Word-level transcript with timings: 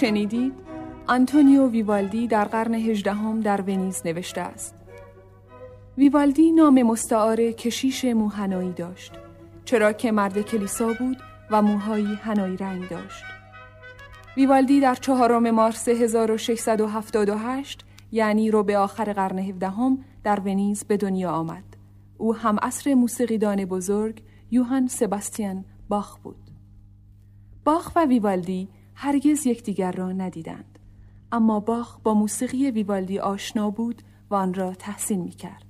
شنیدید؟ 0.00 0.52
آنتونیو 1.06 1.68
ویوالدی 1.68 2.26
در 2.26 2.44
قرن 2.44 2.74
هجدهم 2.74 3.40
در 3.40 3.60
ونیز 3.60 4.02
نوشته 4.04 4.40
است. 4.40 4.74
ویوالدی 5.98 6.52
نام 6.52 6.82
مستعار 6.82 7.36
کشیش 7.36 8.04
موهنایی 8.04 8.72
داشت 8.72 9.12
چرا 9.64 9.92
که 9.92 10.12
مرد 10.12 10.40
کلیسا 10.40 10.92
بود 10.92 11.16
و 11.50 11.62
موهایی 11.62 12.14
هنایی 12.22 12.56
رنگ 12.56 12.88
داشت. 12.88 13.24
ویوالدی 14.36 14.80
در 14.80 14.94
چهارم 14.94 15.50
مارس 15.50 15.88
1678 15.88 17.84
یعنی 18.12 18.50
رو 18.50 18.62
به 18.62 18.78
آخر 18.78 19.12
قرن 19.12 19.38
هفدهم 19.38 19.98
در 20.24 20.40
ونیز 20.40 20.84
به 20.84 20.96
دنیا 20.96 21.30
آمد. 21.30 21.64
او 22.18 22.36
هم 22.36 22.56
اصر 22.62 22.94
موسیقیدان 22.94 23.64
بزرگ 23.64 24.22
یوهان 24.50 24.88
سباستیان 24.88 25.64
باخ 25.88 26.18
بود. 26.18 26.50
باخ 27.64 27.92
و 27.96 28.04
ویوالدی 28.04 28.68
هرگز 29.00 29.46
یکدیگر 29.46 29.92
را 29.92 30.12
ندیدند 30.12 30.78
اما 31.32 31.60
باخ 31.60 31.98
با 32.02 32.14
موسیقی 32.14 32.70
ویوالدی 32.70 33.18
آشنا 33.18 33.70
بود 33.70 34.02
و 34.30 34.34
آن 34.34 34.54
را 34.54 34.74
تحسین 34.74 35.20
می 35.20 35.30
کرد. 35.30 35.64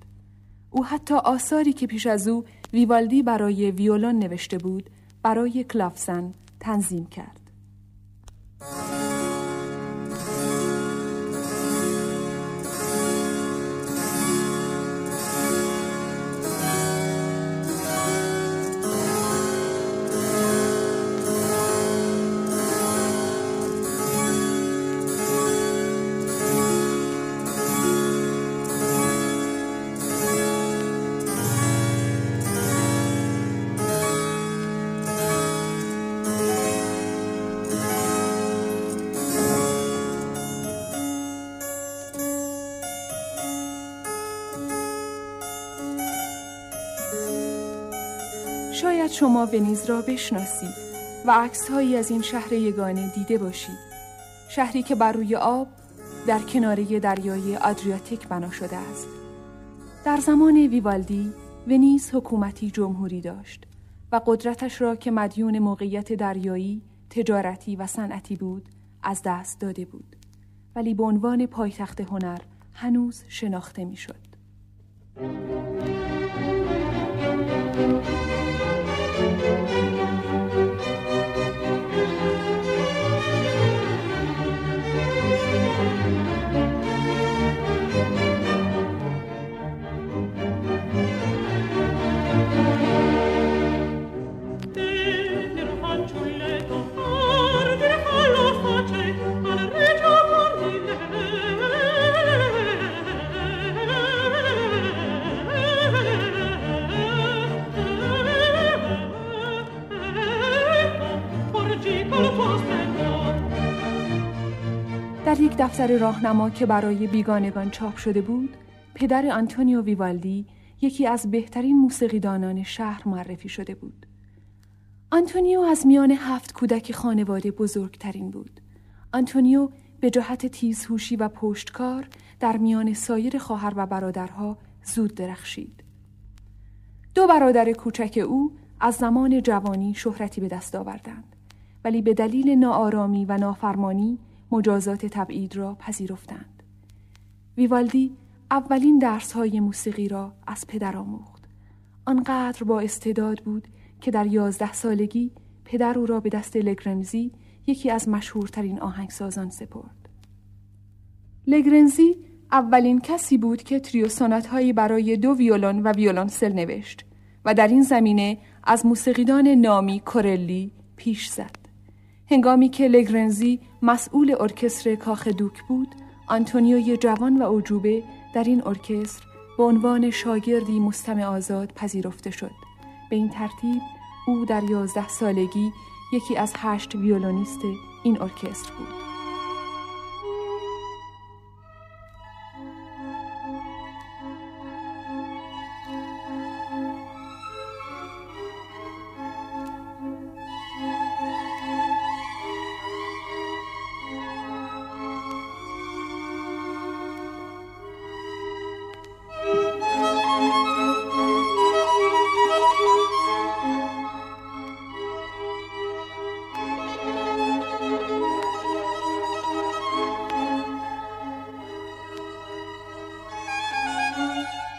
او 0.71 0.84
حتی 0.84 1.15
آثاری 1.15 1.73
که 1.73 1.87
پیش 1.87 2.06
از 2.06 2.29
او 2.29 2.45
ویوالدی 2.73 3.23
برای 3.23 3.71
ویولون 3.71 4.19
نوشته 4.19 4.59
بود 4.59 4.91
برای 5.23 5.65
کلافسن 5.65 6.34
تنظیم 6.61 7.06
کرد. 7.06 7.38
شاید 48.81 49.11
شما 49.11 49.47
ونیز 49.47 49.84
را 49.91 50.03
بشناسید 50.03 50.75
و 51.27 51.31
عکسهایی 51.31 51.97
از 51.97 52.11
این 52.11 52.23
شهر 52.23 52.53
یگانه 52.53 53.15
دیده 53.15 53.39
باشید. 53.39 53.79
شهری 54.48 54.83
که 54.83 54.95
بر 54.95 55.12
روی 55.12 55.37
آب 55.37 55.69
در 56.27 56.39
کناره 56.39 57.01
دریای 57.01 57.56
آدریاتیک 57.56 58.29
بنا 58.29 58.51
شده 58.51 58.77
است. 58.77 59.09
در 60.05 60.16
زمان 60.16 60.56
ویوالدی 60.56 61.33
ونیز 61.66 62.11
حکومتی 62.15 62.71
جمهوری 62.71 63.21
داشت 63.21 63.66
و 64.12 64.21
قدرتش 64.27 64.81
را 64.81 64.97
که 64.97 65.10
مدیون 65.10 65.59
موقعیت 65.59 66.12
دریایی 66.12 66.83
تجارتی 67.10 67.77
و 67.77 67.87
صنعتی 67.87 68.37
بود 68.37 68.69
از 69.03 69.22
دست 69.25 69.60
داده 69.60 69.84
بود. 69.84 70.16
ولی 70.77 70.95
به 70.95 71.03
عنوان 71.03 71.47
پایتخت 71.47 72.00
هنر 72.00 72.39
هنوز 72.72 73.22
شناخته 73.28 73.84
می‌شد. 73.84 74.28
در 115.38 115.44
یک 115.44 115.56
دفتر 115.56 115.99
راهنما 115.99 116.50
که 116.50 116.66
برای 116.66 117.06
بیگانگان 117.06 117.71
چاپ 117.71 117.97
شده 117.97 118.21
بود 118.21 118.56
پدر 118.94 119.26
آنتونیو 119.26 119.82
ویوالدی 119.82 120.47
یکی 120.81 121.06
از 121.06 121.31
بهترین 121.31 121.78
موسیقیدانان 121.78 122.62
شهر 122.62 123.09
معرفی 123.09 123.48
شده 123.48 123.75
بود. 123.75 124.06
آنتونیو 125.10 125.60
از 125.60 125.87
میان 125.87 126.10
هفت 126.10 126.53
کودک 126.53 126.93
خانواده 126.93 127.50
بزرگترین 127.50 128.31
بود. 128.31 128.60
آنتونیو 129.12 129.69
به 130.00 130.10
جهت 130.10 130.47
تیزهوشی 130.47 131.16
و 131.16 131.28
پشتکار 131.28 132.09
در 132.41 132.56
میان 132.56 132.94
سایر 132.94 133.38
خواهر 133.38 133.72
و 133.77 133.87
برادرها 133.87 134.59
زود 134.84 135.15
درخشید. 135.15 135.84
دو 137.15 137.27
برادر 137.27 137.72
کوچک 137.72 138.25
او 138.28 138.53
از 138.81 138.94
زمان 138.94 139.43
جوانی 139.43 139.94
شهرتی 139.94 140.41
به 140.41 140.48
دست 140.48 140.75
آوردند 140.75 141.37
ولی 141.84 142.03
به 142.03 142.15
دلیل 142.15 142.50
ناآرامی 142.50 143.25
و 143.25 143.37
نافرمانی 143.37 144.19
مجازات 144.50 145.06
تبعید 145.06 145.56
را 145.56 145.75
پذیرفتند. 145.75 146.62
ویوالدی 147.56 148.16
اولین 148.50 148.98
درس 148.98 149.32
های 149.32 149.60
موسیقی 149.60 150.09
را 150.09 150.32
از 150.47 150.66
پدر 150.66 150.97
آموخت. 150.97 151.44
آنقدر 152.06 152.64
با 152.64 152.81
استعداد 152.81 153.38
بود 153.44 153.69
که 154.00 154.10
در 154.10 154.26
یازده 154.26 154.72
سالگی 154.72 155.32
پدر 155.64 155.98
او 155.98 156.06
را 156.06 156.20
به 156.20 156.28
دست 156.28 156.56
لگرنزی 156.56 157.32
یکی 157.66 157.91
از 157.91 158.09
مشهورترین 158.09 158.81
آهنگسازان 158.81 159.50
سپرد. 159.50 160.09
لگرنزی 161.47 162.16
اولین 162.53 163.00
کسی 163.00 163.38
بود 163.38 163.62
که 163.62 163.80
تریوسونات 163.80 164.47
هایی 164.47 164.72
برای 164.72 165.16
دو 165.16 165.30
ویولون 165.30 165.82
و 165.82 165.92
ویولونسل 165.92 166.53
نوشت 166.53 167.04
و 167.44 167.54
در 167.54 167.69
این 167.69 167.82
زمینه 167.82 168.38
از 168.65 168.86
موسیقیدان 168.86 169.48
نامی 169.48 170.00
کورلی 170.00 170.72
پیش 170.97 171.28
زد. 171.28 171.68
هنگامی 172.31 172.69
که 172.69 172.89
لگرنزی 172.89 173.61
مسئول 173.83 174.37
ارکستر 174.41 174.94
کاخ 174.94 175.28
دوک 175.28 175.62
بود 175.69 175.94
آنتونیوی 176.27 176.97
جوان 176.97 177.43
و 177.43 177.59
عجوبه 177.59 178.03
در 178.34 178.44
این 178.44 178.62
ارکستر 178.66 179.25
به 179.59 179.65
عنوان 179.65 180.11
شاگردی 180.11 180.81
مستمع 180.81 181.25
آزاد 181.25 181.72
پذیرفته 181.72 182.31
شد. 182.31 182.50
به 183.11 183.16
این 183.16 183.28
ترتیب 183.28 183.83
او 184.27 184.44
در 184.44 184.62
یازده 184.71 185.09
سالگی 185.09 185.72
یکی 186.12 186.37
از 186.37 186.53
هشت 186.56 186.95
ویولونیست 186.95 187.60
این 188.04 188.21
ارکستر 188.22 188.72
بود. 188.78 189.08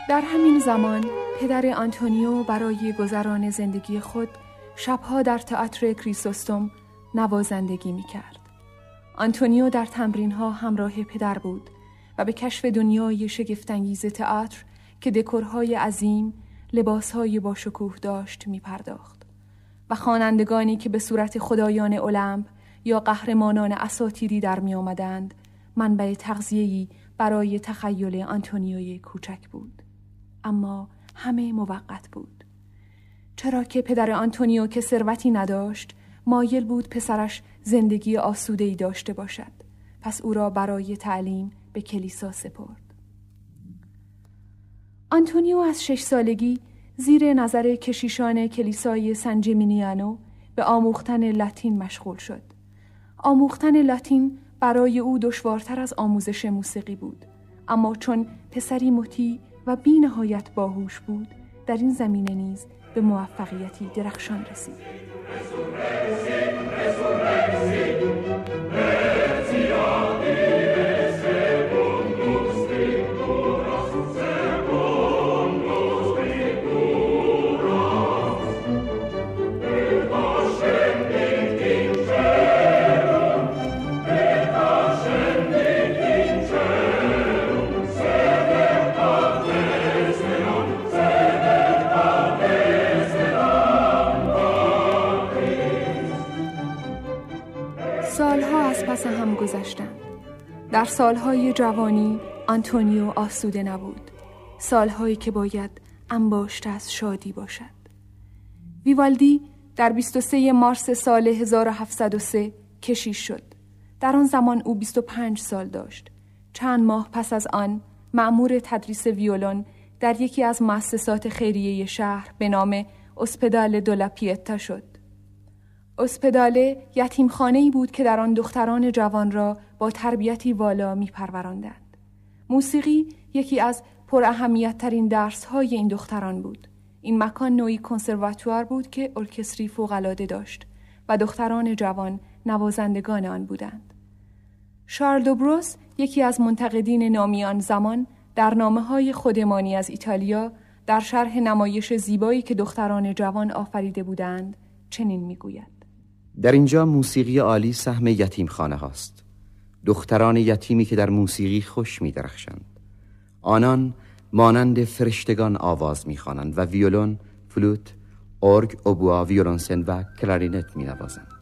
در 0.09 0.21
همین 0.21 0.59
زمان 0.59 1.05
پدر 1.39 1.65
آنتونیو 1.65 2.43
برای 2.43 2.93
گذران 2.93 3.49
زندگی 3.49 3.99
خود 3.99 4.29
شبها 4.75 5.21
در 5.21 5.37
تئاتر 5.37 5.93
کریسوستوم 5.93 6.71
نوازندگی 7.15 7.91
می 7.91 8.03
کرد. 8.03 8.39
آنتونیو 9.17 9.69
در 9.69 9.85
تمرین 9.85 10.31
ها 10.31 10.51
همراه 10.51 11.03
پدر 11.03 11.37
بود 11.37 11.69
و 12.17 12.25
به 12.25 12.33
کشف 12.33 12.65
دنیای 12.65 13.29
شگفتانگیز 13.29 14.05
تئاتر 14.05 14.63
که 15.01 15.11
دکورهای 15.11 15.75
عظیم، 15.75 16.33
لباسهای 16.73 17.39
با 17.39 17.53
شکوه 17.53 17.95
داشت 18.01 18.47
می 18.47 18.59
پرداخت 18.59 19.25
و 19.89 19.95
خوانندگانی 19.95 20.77
که 20.77 20.89
به 20.89 20.99
صورت 20.99 21.39
خدایان 21.39 21.93
المپ 21.93 22.45
یا 22.85 22.99
قهرمانان 22.99 23.71
اساتیری 23.71 24.39
در 24.39 24.59
می 24.59 24.75
آمدند 24.75 25.33
منبع 25.75 26.13
تغذیه‌ای 26.13 26.87
برای 27.17 27.59
تخیل 27.59 28.23
آنتونیوی 28.23 28.99
کوچک 28.99 29.47
بود. 29.51 29.78
اما 30.43 30.89
همه 31.15 31.53
موقت 31.53 32.09
بود. 32.11 32.43
چرا 33.35 33.63
که 33.63 33.81
پدر 33.81 34.11
آنتونیو 34.11 34.67
که 34.67 34.81
ثروتی 34.81 35.31
نداشت 35.31 35.95
مایل 36.25 36.65
بود 36.65 36.89
پسرش 36.89 37.41
زندگی 37.63 38.17
آسوده 38.17 38.63
ای 38.63 38.75
داشته 38.75 39.13
باشد. 39.13 39.51
پس 40.01 40.21
او 40.21 40.33
را 40.33 40.49
برای 40.49 40.97
تعلیم 40.97 41.51
به 41.73 41.81
کلیسا 41.81 42.31
سپرد. 42.31 42.93
آنتونیو 45.11 45.57
از 45.57 45.85
شش 45.85 46.01
سالگی 46.01 46.59
زیر 46.97 47.33
نظر 47.33 47.75
کشیشان 47.75 48.47
کلیسای 48.47 49.13
سن 49.13 49.36
جمینیانو 49.36 50.17
به 50.55 50.63
آموختن 50.63 51.31
لاتین 51.31 51.77
مشغول 51.77 52.17
شد. 52.17 52.41
آموختن 53.17 53.81
لاتین 53.81 54.37
برای 54.59 54.99
او 54.99 55.19
دشوارتر 55.19 55.79
از 55.79 55.93
آموزش 55.97 56.45
موسیقی 56.45 56.95
بود. 56.95 57.25
اما 57.67 57.95
چون 57.95 58.27
پسری 58.51 58.91
مطیع 58.91 59.39
و 59.69 59.75
بی 59.75 59.99
نهایت 59.99 60.49
باهوش 60.55 60.99
بود 60.99 61.27
در 61.67 61.77
این 61.77 61.93
زمینه 61.93 62.33
نیز 62.33 62.65
به 62.93 63.01
موفقیتی 63.01 63.91
درخشان 63.95 64.45
رسید. 64.51 64.75
در 100.79 100.85
سالهای 100.85 101.53
جوانی 101.53 102.19
آنتونیو 102.47 103.13
آسوده 103.15 103.63
نبود. 103.63 104.11
سالهایی 104.57 105.15
که 105.15 105.31
باید 105.31 105.81
انباشت 106.09 106.67
از 106.67 106.93
شادی 106.93 107.31
باشد. 107.31 107.79
ویوالدی 108.85 109.41
در 109.75 109.89
23 109.89 110.51
مارس 110.51 110.89
سال 110.89 111.27
1703 111.27 112.53
کشیش 112.81 113.27
شد. 113.27 113.41
در 113.99 114.15
آن 114.15 114.25
زمان 114.25 114.61
او 114.65 114.75
25 114.75 115.39
سال 115.39 115.67
داشت. 115.67 116.11
چند 116.53 116.83
ماه 116.83 117.09
پس 117.11 117.33
از 117.33 117.47
آن 117.53 117.81
معمور 118.13 118.59
تدریس 118.63 119.07
ویولون 119.07 119.65
در 119.99 120.21
یکی 120.21 120.43
از 120.43 120.61
مؤسسات 120.61 121.29
خیریه 121.29 121.85
شهر 121.85 122.29
به 122.37 122.49
نام 122.49 122.85
اسپدال 123.17 123.79
دولاپیتا 123.79 124.57
شد. 124.57 124.83
اسپداله 125.97 126.83
یتیمخانه 126.95 127.59
ای 127.59 127.71
بود 127.71 127.91
که 127.91 128.03
در 128.03 128.19
آن 128.19 128.33
دختران 128.33 128.91
جوان 128.91 129.31
را 129.31 129.57
با 129.79 129.91
تربیتی 129.91 130.53
والا 130.53 130.95
می 130.95 131.05
پروراندند. 131.05 131.97
موسیقی 132.49 133.07
یکی 133.33 133.59
از 133.59 133.83
پر 134.07 134.23
اهمیت 134.23 134.77
ترین 134.77 135.07
درس 135.07 135.45
های 135.45 135.75
این 135.75 135.87
دختران 135.87 136.41
بود. 136.41 136.67
این 137.01 137.23
مکان 137.23 137.55
نوعی 137.55 137.77
کنسرواتوار 137.77 138.63
بود 138.63 138.89
که 138.89 139.11
ارکستری 139.17 139.67
فوقالعاده 139.67 140.25
داشت 140.25 140.67
و 141.09 141.17
دختران 141.17 141.75
جوان 141.75 142.19
نوازندگان 142.45 143.25
آن 143.25 143.45
بودند. 143.45 143.93
شارل 144.87 145.23
دوبروس 145.23 145.75
یکی 145.97 146.23
از 146.23 146.41
منتقدین 146.41 147.03
نامی 147.03 147.45
آن 147.45 147.59
زمان 147.59 148.07
در 148.35 148.53
نامه 148.53 148.81
های 148.81 149.13
خودمانی 149.13 149.75
از 149.75 149.89
ایتالیا 149.89 150.51
در 150.85 150.99
شرح 150.99 151.39
نمایش 151.39 151.93
زیبایی 151.93 152.41
که 152.41 152.55
دختران 152.55 153.13
جوان 153.13 153.51
آفریده 153.51 154.03
بودند 154.03 154.57
چنین 154.89 155.23
می‌گوید 155.23 155.85
در 156.41 156.51
اینجا 156.51 156.85
موسیقی 156.85 157.37
عالی 157.37 157.73
سهم 157.73 158.07
یتیم 158.07 158.47
خانه 158.47 158.75
هاست 158.75 159.28
دختران 159.85 160.37
یتیمی 160.37 160.85
که 160.85 160.95
در 160.95 161.09
موسیقی 161.09 161.61
خوش 161.61 162.01
می 162.01 162.11
درخشند 162.11 162.65
آنان 163.41 163.93
مانند 164.33 164.83
فرشتگان 164.83 165.57
آواز 165.57 166.07
می 166.07 166.17
خوانند 166.17 166.57
و 166.57 166.61
ویولون، 166.61 167.19
فلوت، 167.49 167.93
ارگ، 168.43 168.77
اوبوا، 168.83 169.25
ویولونسل 169.25 169.81
و 169.81 170.03
کلارینت 170.03 170.77
می 170.77 170.83
نوازند. 170.83 171.38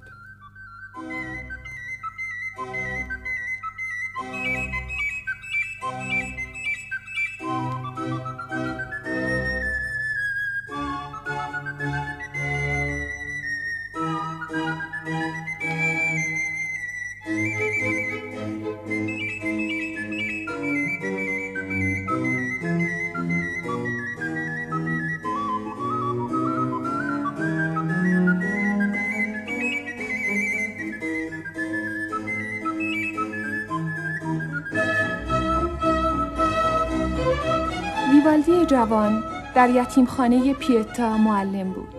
جوان 38.68 39.24
در 39.56 39.70
یتیمخانه 39.70 40.54
پیتا 40.54 41.18
معلم 41.18 41.72
بود. 41.72 41.96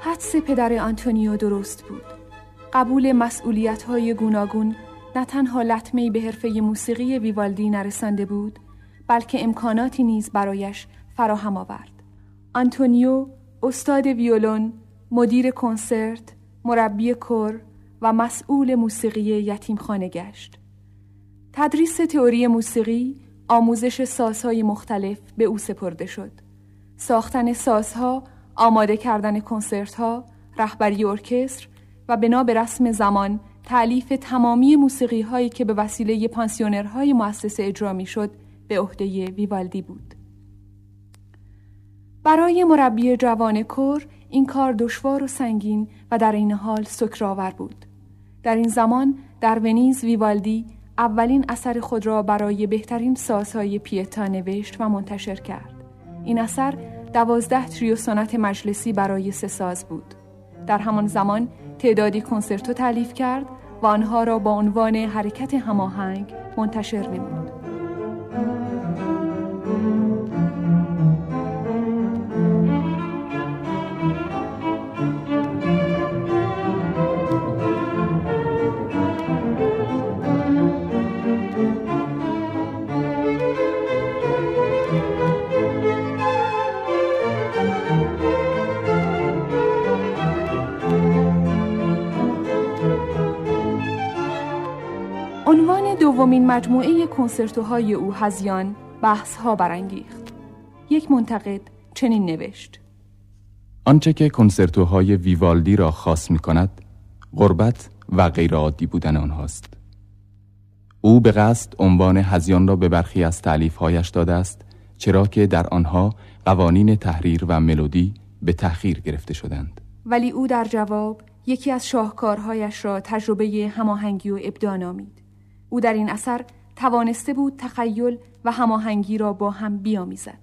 حدس 0.00 0.36
پدر 0.36 0.72
آنتونیو 0.72 1.36
درست 1.36 1.82
بود. 1.82 2.02
قبول 2.72 3.12
مسئولیت 3.12 3.82
های 3.82 4.14
گوناگون 4.14 4.76
نه 5.16 5.24
تنها 5.24 5.62
لطمه 5.62 6.10
به 6.10 6.20
حرفه 6.20 6.48
موسیقی 6.48 7.18
ویوالدی 7.18 7.70
نرسانده 7.70 8.26
بود 8.26 8.58
بلکه 9.08 9.44
امکاناتی 9.44 10.04
نیز 10.04 10.30
برایش 10.30 10.86
فراهم 11.16 11.56
آورد. 11.56 11.92
آنتونیو 12.54 13.26
استاد 13.62 14.06
ویولون، 14.06 14.72
مدیر 15.10 15.50
کنسرت، 15.50 16.34
مربی 16.64 17.14
کر 17.14 17.60
و 18.02 18.12
مسئول 18.12 18.74
موسیقی 18.74 19.20
یتیمخانه 19.20 20.08
گشت. 20.08 20.58
تدریس 21.52 21.96
تئوری 21.96 22.46
موسیقی 22.46 23.31
آموزش 23.48 24.04
سازهای 24.04 24.62
مختلف 24.62 25.18
به 25.36 25.44
او 25.44 25.58
سپرده 25.58 26.06
شد. 26.06 26.32
ساختن 26.96 27.52
سازها، 27.52 28.22
آماده 28.54 28.96
کردن 28.96 29.40
کنسرت 29.40 29.94
ها، 29.94 30.24
رهبری 30.58 31.04
ارکستر 31.04 31.68
و 32.08 32.16
بنا 32.16 32.44
به 32.44 32.54
رسم 32.54 32.92
زمان 32.92 33.40
تعلیف 33.64 34.12
تمامی 34.20 34.76
موسیقی 34.76 35.20
هایی 35.20 35.48
که 35.48 35.64
به 35.64 35.74
وسیله 35.74 36.28
پانسیونرهای 36.28 37.12
مؤسسه 37.12 37.62
اجرا 37.62 37.92
می 37.92 38.06
شد 38.06 38.30
به 38.68 38.80
عهده 38.80 39.24
ویوالدی 39.24 39.82
بود. 39.82 40.14
برای 42.24 42.64
مربی 42.64 43.16
جوان 43.16 43.62
کور 43.62 44.06
این 44.28 44.46
کار 44.46 44.72
دشوار 44.72 45.22
و 45.22 45.26
سنگین 45.26 45.88
و 46.10 46.18
در 46.18 46.32
این 46.32 46.52
حال 46.52 46.84
سکرآور 46.84 47.50
بود. 47.50 47.86
در 48.42 48.56
این 48.56 48.68
زمان 48.68 49.18
در 49.40 49.58
ونیز 49.58 50.04
ویوالدی 50.04 50.66
اولین 50.98 51.44
اثر 51.48 51.80
خود 51.80 52.06
را 52.06 52.22
برای 52.22 52.66
بهترین 52.66 53.14
سازهای 53.14 53.78
پیتا 53.78 54.26
نوشت 54.26 54.80
و 54.80 54.88
منتشر 54.88 55.34
کرد. 55.34 55.74
این 56.24 56.40
اثر 56.40 56.74
دوازده 57.14 57.66
تریو 57.66 57.96
سونات 57.96 58.34
مجلسی 58.34 58.92
برای 58.92 59.30
سه 59.30 59.48
ساز 59.48 59.84
بود. 59.84 60.14
در 60.66 60.78
همان 60.78 61.06
زمان 61.06 61.48
تعدادی 61.78 62.20
کنسرتو 62.20 62.72
تعلیف 62.72 63.14
کرد 63.14 63.46
و 63.82 63.86
آنها 63.86 64.24
را 64.24 64.38
با 64.38 64.50
عنوان 64.50 64.96
حرکت 64.96 65.54
هماهنگ 65.54 66.34
منتشر 66.56 67.08
نمود. 67.08 67.50
مجموعه 96.52 97.06
کنسرتوهای 97.06 97.94
او 97.94 98.14
هزیان 98.14 98.76
بحث 99.02 99.36
ها 99.36 99.56
برانگیخت. 99.56 100.34
یک 100.90 101.10
منتقد 101.10 101.60
چنین 101.94 102.26
نوشت 102.26 102.80
آنچه 103.84 104.12
که 104.12 104.28
کنسرتوهای 104.28 105.16
ویوالدی 105.16 105.76
را 105.76 105.90
خاص 105.90 106.30
می 106.30 106.38
کند 106.38 106.82
غربت 107.36 107.90
و 108.12 108.28
غیرعادی 108.28 108.86
بودن 108.86 109.16
آنهاست 109.16 109.74
او 111.00 111.20
به 111.20 111.32
قصد 111.32 111.72
عنوان 111.78 112.16
هزیان 112.16 112.68
را 112.68 112.76
به 112.76 112.88
برخی 112.88 113.24
از 113.24 113.42
تعلیفهایش 113.42 114.08
داده 114.08 114.32
است 114.32 114.62
چرا 114.98 115.26
که 115.26 115.46
در 115.46 115.66
آنها 115.66 116.14
قوانین 116.46 116.96
تحریر 116.96 117.44
و 117.48 117.60
ملودی 117.60 118.14
به 118.42 118.52
تأخیر 118.52 119.00
گرفته 119.00 119.34
شدند 119.34 119.80
ولی 120.06 120.30
او 120.30 120.46
در 120.46 120.64
جواب 120.64 121.22
یکی 121.46 121.70
از 121.70 121.88
شاهکارهایش 121.88 122.84
را 122.84 123.00
تجربه 123.00 123.72
هماهنگی 123.76 124.30
و 124.30 124.38
ابداع 124.42 124.76
نامید. 124.76 125.21
او 125.72 125.80
در 125.80 125.92
این 125.92 126.10
اثر 126.10 126.40
توانسته 126.76 127.34
بود 127.34 127.54
تخیل 127.58 128.18
و 128.44 128.52
هماهنگی 128.52 129.18
را 129.18 129.32
با 129.32 129.50
هم 129.50 129.78
بیامیزد. 129.78 130.38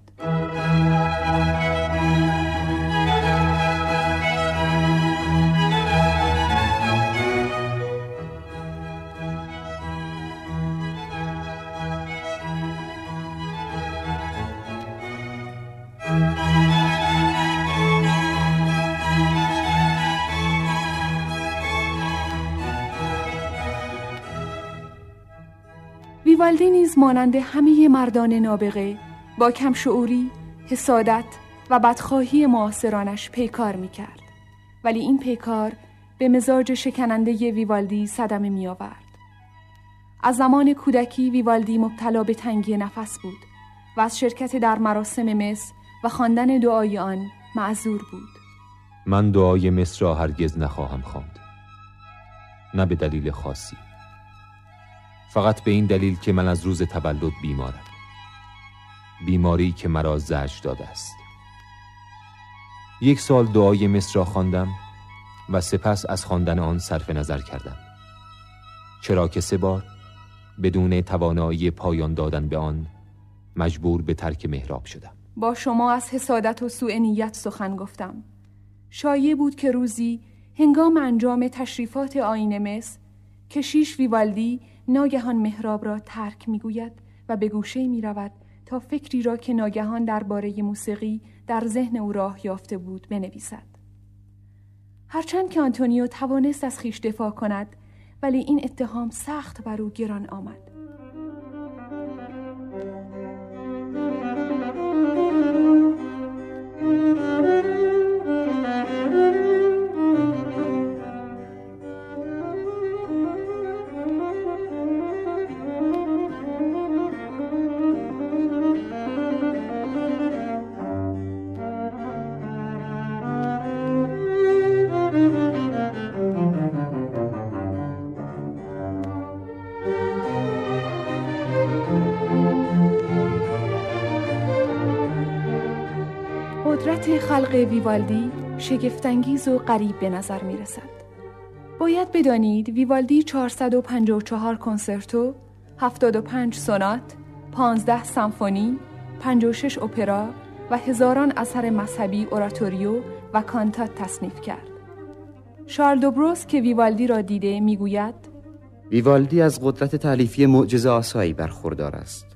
ویوالدی 26.40 26.70
نیز 26.70 26.98
مانند 26.98 27.36
همه 27.36 27.88
مردان 27.88 28.32
نابغه 28.32 28.96
با 29.38 29.50
کم 29.50 29.72
شعوری، 29.72 30.30
حسادت 30.66 31.24
و 31.70 31.78
بدخواهی 31.78 32.46
معاصرانش 32.46 33.30
پیکار 33.30 33.76
می 33.76 33.88
کرد. 33.88 34.20
ولی 34.84 35.00
این 35.00 35.18
پیکار 35.18 35.72
به 36.18 36.28
مزاج 36.28 36.74
شکننده 36.74 37.32
ویوالدی 37.32 38.06
صدمه 38.06 38.48
می 38.48 38.66
آورد. 38.66 39.04
از 40.22 40.36
زمان 40.36 40.74
کودکی 40.74 41.30
ویوالدی 41.30 41.78
مبتلا 41.78 42.22
به 42.22 42.34
تنگی 42.34 42.76
نفس 42.76 43.18
بود 43.18 43.38
و 43.96 44.00
از 44.00 44.18
شرکت 44.18 44.56
در 44.56 44.78
مراسم 44.78 45.32
مصر 45.32 45.72
و 46.04 46.08
خواندن 46.08 46.58
دعای 46.58 46.98
آن 46.98 47.26
معذور 47.56 48.02
بود. 48.10 48.28
من 49.06 49.30
دعای 49.30 49.70
مصر 49.70 50.04
را 50.04 50.14
هرگز 50.14 50.58
نخواهم 50.58 51.00
خواند. 51.00 51.38
نه 52.74 52.86
به 52.86 52.94
دلیل 52.94 53.30
خاصی. 53.30 53.76
فقط 55.30 55.64
به 55.64 55.70
این 55.70 55.86
دلیل 55.86 56.16
که 56.18 56.32
من 56.32 56.48
از 56.48 56.62
روز 56.62 56.82
تولد 56.82 57.32
بیمارم. 57.42 57.84
بیماری 59.26 59.72
که 59.72 59.88
مرا 59.88 60.18
زج 60.18 60.60
داده 60.62 60.88
است. 60.88 61.12
یک 63.00 63.20
سال 63.20 63.46
دعای 63.46 63.86
مصر 63.86 64.14
را 64.14 64.24
خواندم 64.24 64.68
و 65.48 65.60
سپس 65.60 66.06
از 66.08 66.24
خواندن 66.24 66.58
آن 66.58 66.78
صرف 66.78 67.10
نظر 67.10 67.40
کردم. 67.40 67.76
چرا 69.02 69.28
که 69.28 69.40
سه 69.40 69.56
بار 69.56 69.84
بدون 70.62 71.00
توانایی 71.00 71.70
پایان 71.70 72.14
دادن 72.14 72.48
به 72.48 72.56
آن 72.56 72.86
مجبور 73.56 74.02
به 74.02 74.14
ترک 74.14 74.46
محراب 74.46 74.84
شدم. 74.84 75.12
با 75.36 75.54
شما 75.54 75.92
از 75.92 76.10
حسادت 76.10 76.62
و 76.62 76.68
سوء 76.68 76.98
نیت 76.98 77.34
سخن 77.34 77.76
گفتم. 77.76 78.14
شایع 78.90 79.34
بود 79.34 79.54
که 79.54 79.70
روزی 79.70 80.20
هنگام 80.58 80.96
انجام 80.96 81.48
تشریفات 81.48 82.16
آین 82.16 82.76
مصر 82.76 82.98
کشیش 83.50 83.98
ویوالدی 83.98 84.60
ناگهان 84.90 85.36
محراب 85.36 85.84
را 85.84 85.98
ترک 85.98 86.48
می‌گوید 86.48 86.92
و 87.28 87.36
به 87.36 87.48
گوشه 87.48 87.88
می 87.88 88.00
رود 88.00 88.32
تا 88.66 88.78
فکری 88.78 89.22
را 89.22 89.36
که 89.36 89.54
ناگهان 89.54 90.04
درباره 90.04 90.62
موسیقی 90.62 91.22
در 91.46 91.66
ذهن 91.66 91.96
او 91.96 92.12
راه 92.12 92.46
یافته 92.46 92.78
بود 92.78 93.06
بنویسد. 93.10 93.66
هرچند 95.08 95.50
که 95.50 95.60
آنتونیو 95.60 96.06
توانست 96.06 96.64
از 96.64 96.78
خیش 96.78 97.00
دفاع 97.00 97.30
کند 97.30 97.76
ولی 98.22 98.38
این 98.38 98.60
اتهام 98.64 99.10
سخت 99.10 99.64
بر 99.64 99.82
او 99.82 99.90
گران 99.90 100.26
آمد. 100.26 100.69
خلق 137.30 137.54
ویوالدی 137.54 138.30
شگفتانگیز 138.58 139.48
و 139.48 139.58
غریب 139.58 140.00
به 140.00 140.10
نظر 140.10 140.42
می 140.42 140.56
رسد. 140.56 140.90
باید 141.78 142.12
بدانید 142.12 142.68
ویوالدی 142.68 143.22
454 143.22 144.56
کنسرتو، 144.56 145.34
75 145.78 146.54
سونات، 146.54 147.00
15 147.52 148.04
سمفونی، 148.04 148.76
56 149.20 149.78
اپرا 149.78 150.28
و 150.70 150.78
هزاران 150.78 151.32
اثر 151.36 151.70
مذهبی 151.70 152.24
اوراتوریو 152.24 153.00
و 153.34 153.42
کانتات 153.42 153.94
تصنیف 153.94 154.40
کرد. 154.40 154.68
شارل 155.66 156.00
دوبروس 156.00 156.46
که 156.46 156.60
ویوالدی 156.60 157.06
را 157.06 157.20
دیده 157.20 157.60
می‌گوید 157.60 158.14
ویوالدی 158.90 159.42
از 159.42 159.60
قدرت 159.62 159.96
تألیفی 159.96 160.46
معجزه 160.46 160.90
آسایی 160.90 161.32
برخوردار 161.32 161.96
است. 161.96 162.26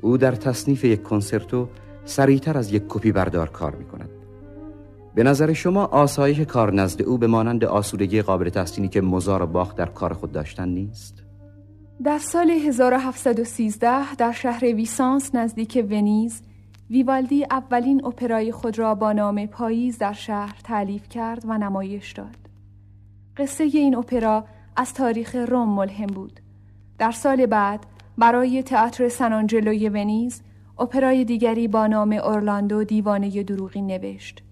او 0.00 0.16
در 0.16 0.32
تصنیف 0.32 0.84
یک 0.84 1.02
کنسرتو 1.02 1.68
سریعتر 2.04 2.58
از 2.58 2.72
یک 2.72 2.82
کپی 2.88 3.12
بردار 3.12 3.48
کار 3.48 3.74
می 3.74 3.84
کند. 3.84 4.13
به 5.14 5.22
نظر 5.22 5.52
شما 5.52 5.84
آسایش 5.84 6.40
کار 6.40 6.74
نزد 6.74 7.02
او 7.02 7.18
به 7.18 7.26
مانند 7.26 7.64
آسودگی 7.64 8.22
قابل 8.22 8.48
تحسینی 8.48 8.88
که 8.88 9.00
مزار 9.00 9.42
و 9.42 9.46
باخت 9.46 9.76
در 9.76 9.86
کار 9.86 10.12
خود 10.12 10.32
داشتن 10.32 10.68
نیست؟ 10.68 11.22
در 12.04 12.18
سال 12.18 12.50
1713 12.50 14.14
در 14.14 14.32
شهر 14.32 14.64
ویسانس 14.64 15.34
نزدیک 15.34 15.86
ونیز 15.90 16.42
ویوالدی 16.90 17.44
اولین 17.50 18.06
اپرای 18.06 18.52
خود 18.52 18.78
را 18.78 18.94
با 18.94 19.12
نام 19.12 19.46
پاییز 19.46 19.98
در 19.98 20.12
شهر 20.12 20.56
تعلیف 20.64 21.08
کرد 21.08 21.42
و 21.48 21.58
نمایش 21.58 22.12
داد. 22.12 22.36
قصه 23.36 23.64
این 23.64 23.96
اپرا 23.96 24.44
از 24.76 24.94
تاریخ 24.94 25.34
روم 25.34 25.68
ملهم 25.68 26.06
بود. 26.06 26.40
در 26.98 27.10
سال 27.10 27.46
بعد 27.46 27.86
برای 28.18 28.62
تئاتر 28.62 29.08
سنانجلوی 29.08 29.88
ونیز 29.88 30.42
اپرای 30.78 31.24
دیگری 31.24 31.68
با 31.68 31.86
نام 31.86 32.12
اورلاندو 32.12 32.84
دیوانه 32.84 33.42
دروغی 33.42 33.82
نوشت. 33.82 34.42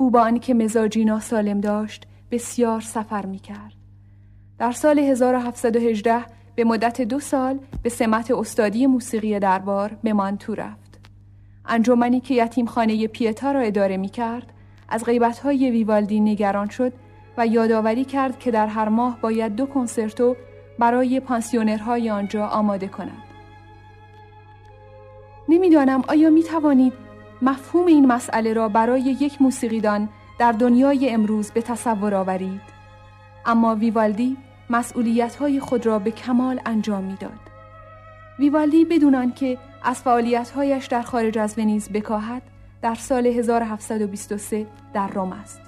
او 0.00 0.10
با 0.10 0.20
آنکه 0.20 0.54
مزاجی 0.54 1.04
ناسالم 1.04 1.60
داشت 1.60 2.06
بسیار 2.30 2.80
سفر 2.80 3.26
می 3.26 3.38
کرد. 3.38 3.72
در 4.58 4.72
سال 4.72 4.98
1718 4.98 6.24
به 6.54 6.64
مدت 6.64 7.00
دو 7.00 7.20
سال 7.20 7.58
به 7.82 7.88
سمت 7.88 8.30
استادی 8.30 8.86
موسیقی 8.86 9.38
دربار 9.38 9.96
به 10.02 10.12
مانتو 10.12 10.54
رفت. 10.54 11.00
انجمنی 11.66 12.20
که 12.20 12.34
یتیم 12.34 12.66
خانه 12.66 13.06
پیتا 13.06 13.52
را 13.52 13.60
اداره 13.60 13.96
می 13.96 14.08
کرد 14.08 14.52
از 14.88 15.04
غیبتهای 15.04 15.70
ویوالدی 15.70 16.20
نگران 16.20 16.68
شد 16.68 16.92
و 17.36 17.46
یادآوری 17.46 18.04
کرد 18.04 18.38
که 18.38 18.50
در 18.50 18.66
هر 18.66 18.88
ماه 18.88 19.18
باید 19.20 19.54
دو 19.56 19.66
کنسرتو 19.66 20.36
برای 20.78 21.20
پانسیونرهای 21.20 22.10
آنجا 22.10 22.46
آماده 22.46 22.88
کند. 22.88 23.22
نمی‌دانم 25.48 26.02
آیا 26.08 26.30
می 26.30 26.42
توانید 26.42 27.07
مفهوم 27.42 27.86
این 27.86 28.06
مسئله 28.06 28.52
را 28.52 28.68
برای 28.68 29.00
یک 29.00 29.42
موسیقیدان 29.42 30.08
در 30.38 30.52
دنیای 30.52 31.10
امروز 31.10 31.50
به 31.50 31.62
تصور 31.62 32.14
آورید 32.14 32.60
اما 33.46 33.74
ویوالدی 33.74 34.36
مسئولیت 34.70 35.36
های 35.36 35.60
خود 35.60 35.86
را 35.86 35.98
به 35.98 36.10
کمال 36.10 36.60
انجام 36.66 37.04
می‌داد. 37.04 37.40
ویوالدی 38.38 38.84
بدون 38.84 39.32
که 39.32 39.58
از 39.82 40.02
فعالیتهایش 40.02 40.86
در 40.86 41.02
خارج 41.02 41.38
از 41.38 41.58
ونیز 41.58 41.88
بکاهد 41.88 42.42
در 42.82 42.94
سال 42.94 43.26
1723 43.26 44.66
در 44.94 45.08
روم 45.08 45.32
است. 45.32 45.60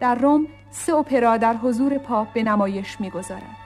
در 0.00 0.14
روم 0.14 0.46
سه 0.70 0.94
اپرا 0.94 1.36
در 1.36 1.54
حضور 1.54 1.98
پاپ 1.98 2.32
به 2.32 2.42
نمایش 2.42 3.00
می‌گذارد. 3.00 3.61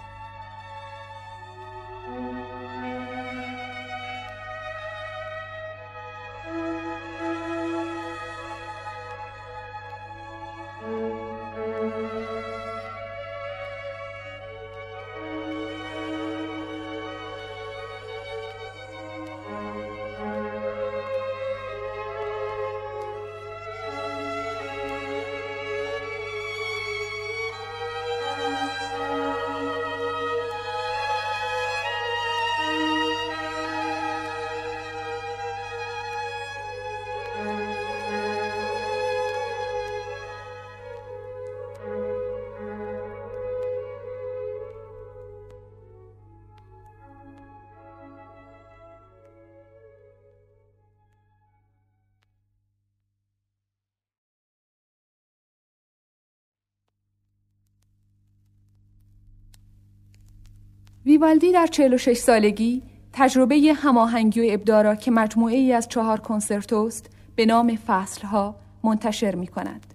ویوالدی 61.06 61.52
در 61.52 61.66
46 61.66 62.16
سالگی 62.16 62.82
تجربه 63.12 63.75
هماهنگی 63.76 64.40
و 64.40 64.54
ابداع 64.54 64.82
را 64.82 64.94
که 64.94 65.10
مجموعه 65.10 65.56
ای 65.56 65.72
از 65.72 65.88
چهار 65.88 66.20
کنسرتوست 66.20 67.10
به 67.36 67.46
نام 67.46 67.78
فصلها 67.86 68.56
منتشر 68.84 69.34
می 69.34 69.46
کند. 69.46 69.94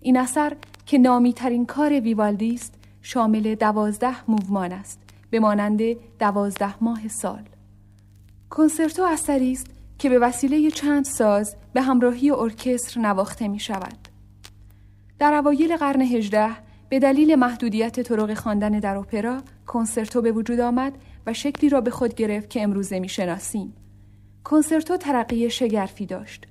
این 0.00 0.16
اثر 0.16 0.56
که 0.86 0.98
نامی 0.98 1.32
ترین 1.32 1.66
کار 1.66 2.00
ویوالدی 2.00 2.54
است 2.54 2.74
شامل 3.02 3.54
دوازده 3.54 4.30
موومان 4.30 4.72
است 4.72 5.00
به 5.30 5.40
مانند 5.40 5.82
دوازده 6.18 6.84
ماه 6.84 7.08
سال. 7.08 7.42
کنسرتو 8.50 9.02
اثری 9.02 9.52
است 9.52 9.66
که 9.98 10.08
به 10.08 10.18
وسیله 10.18 10.70
چند 10.70 11.04
ساز 11.04 11.56
به 11.72 11.82
همراهی 11.82 12.30
ارکستر 12.30 13.00
نواخته 13.00 13.48
می 13.48 13.60
شود. 13.60 14.08
در 15.18 15.34
اوایل 15.34 15.76
قرن 15.76 16.00
هجده 16.00 16.69
به 16.90 16.98
دلیل 16.98 17.34
محدودیت 17.34 18.00
طرق 18.00 18.34
خواندن 18.34 18.70
در 18.70 18.96
اپرا 18.96 19.42
کنسرتو 19.66 20.22
به 20.22 20.32
وجود 20.32 20.60
آمد 20.60 20.92
و 21.26 21.32
شکلی 21.32 21.70
را 21.70 21.80
به 21.80 21.90
خود 21.90 22.14
گرفت 22.14 22.50
که 22.50 22.62
امروزه 22.62 23.00
می‌شناسیم. 23.00 23.72
کنسرتو 24.44 24.96
ترقی 24.96 25.50
شگرفی 25.50 26.06
داشت. 26.06 26.46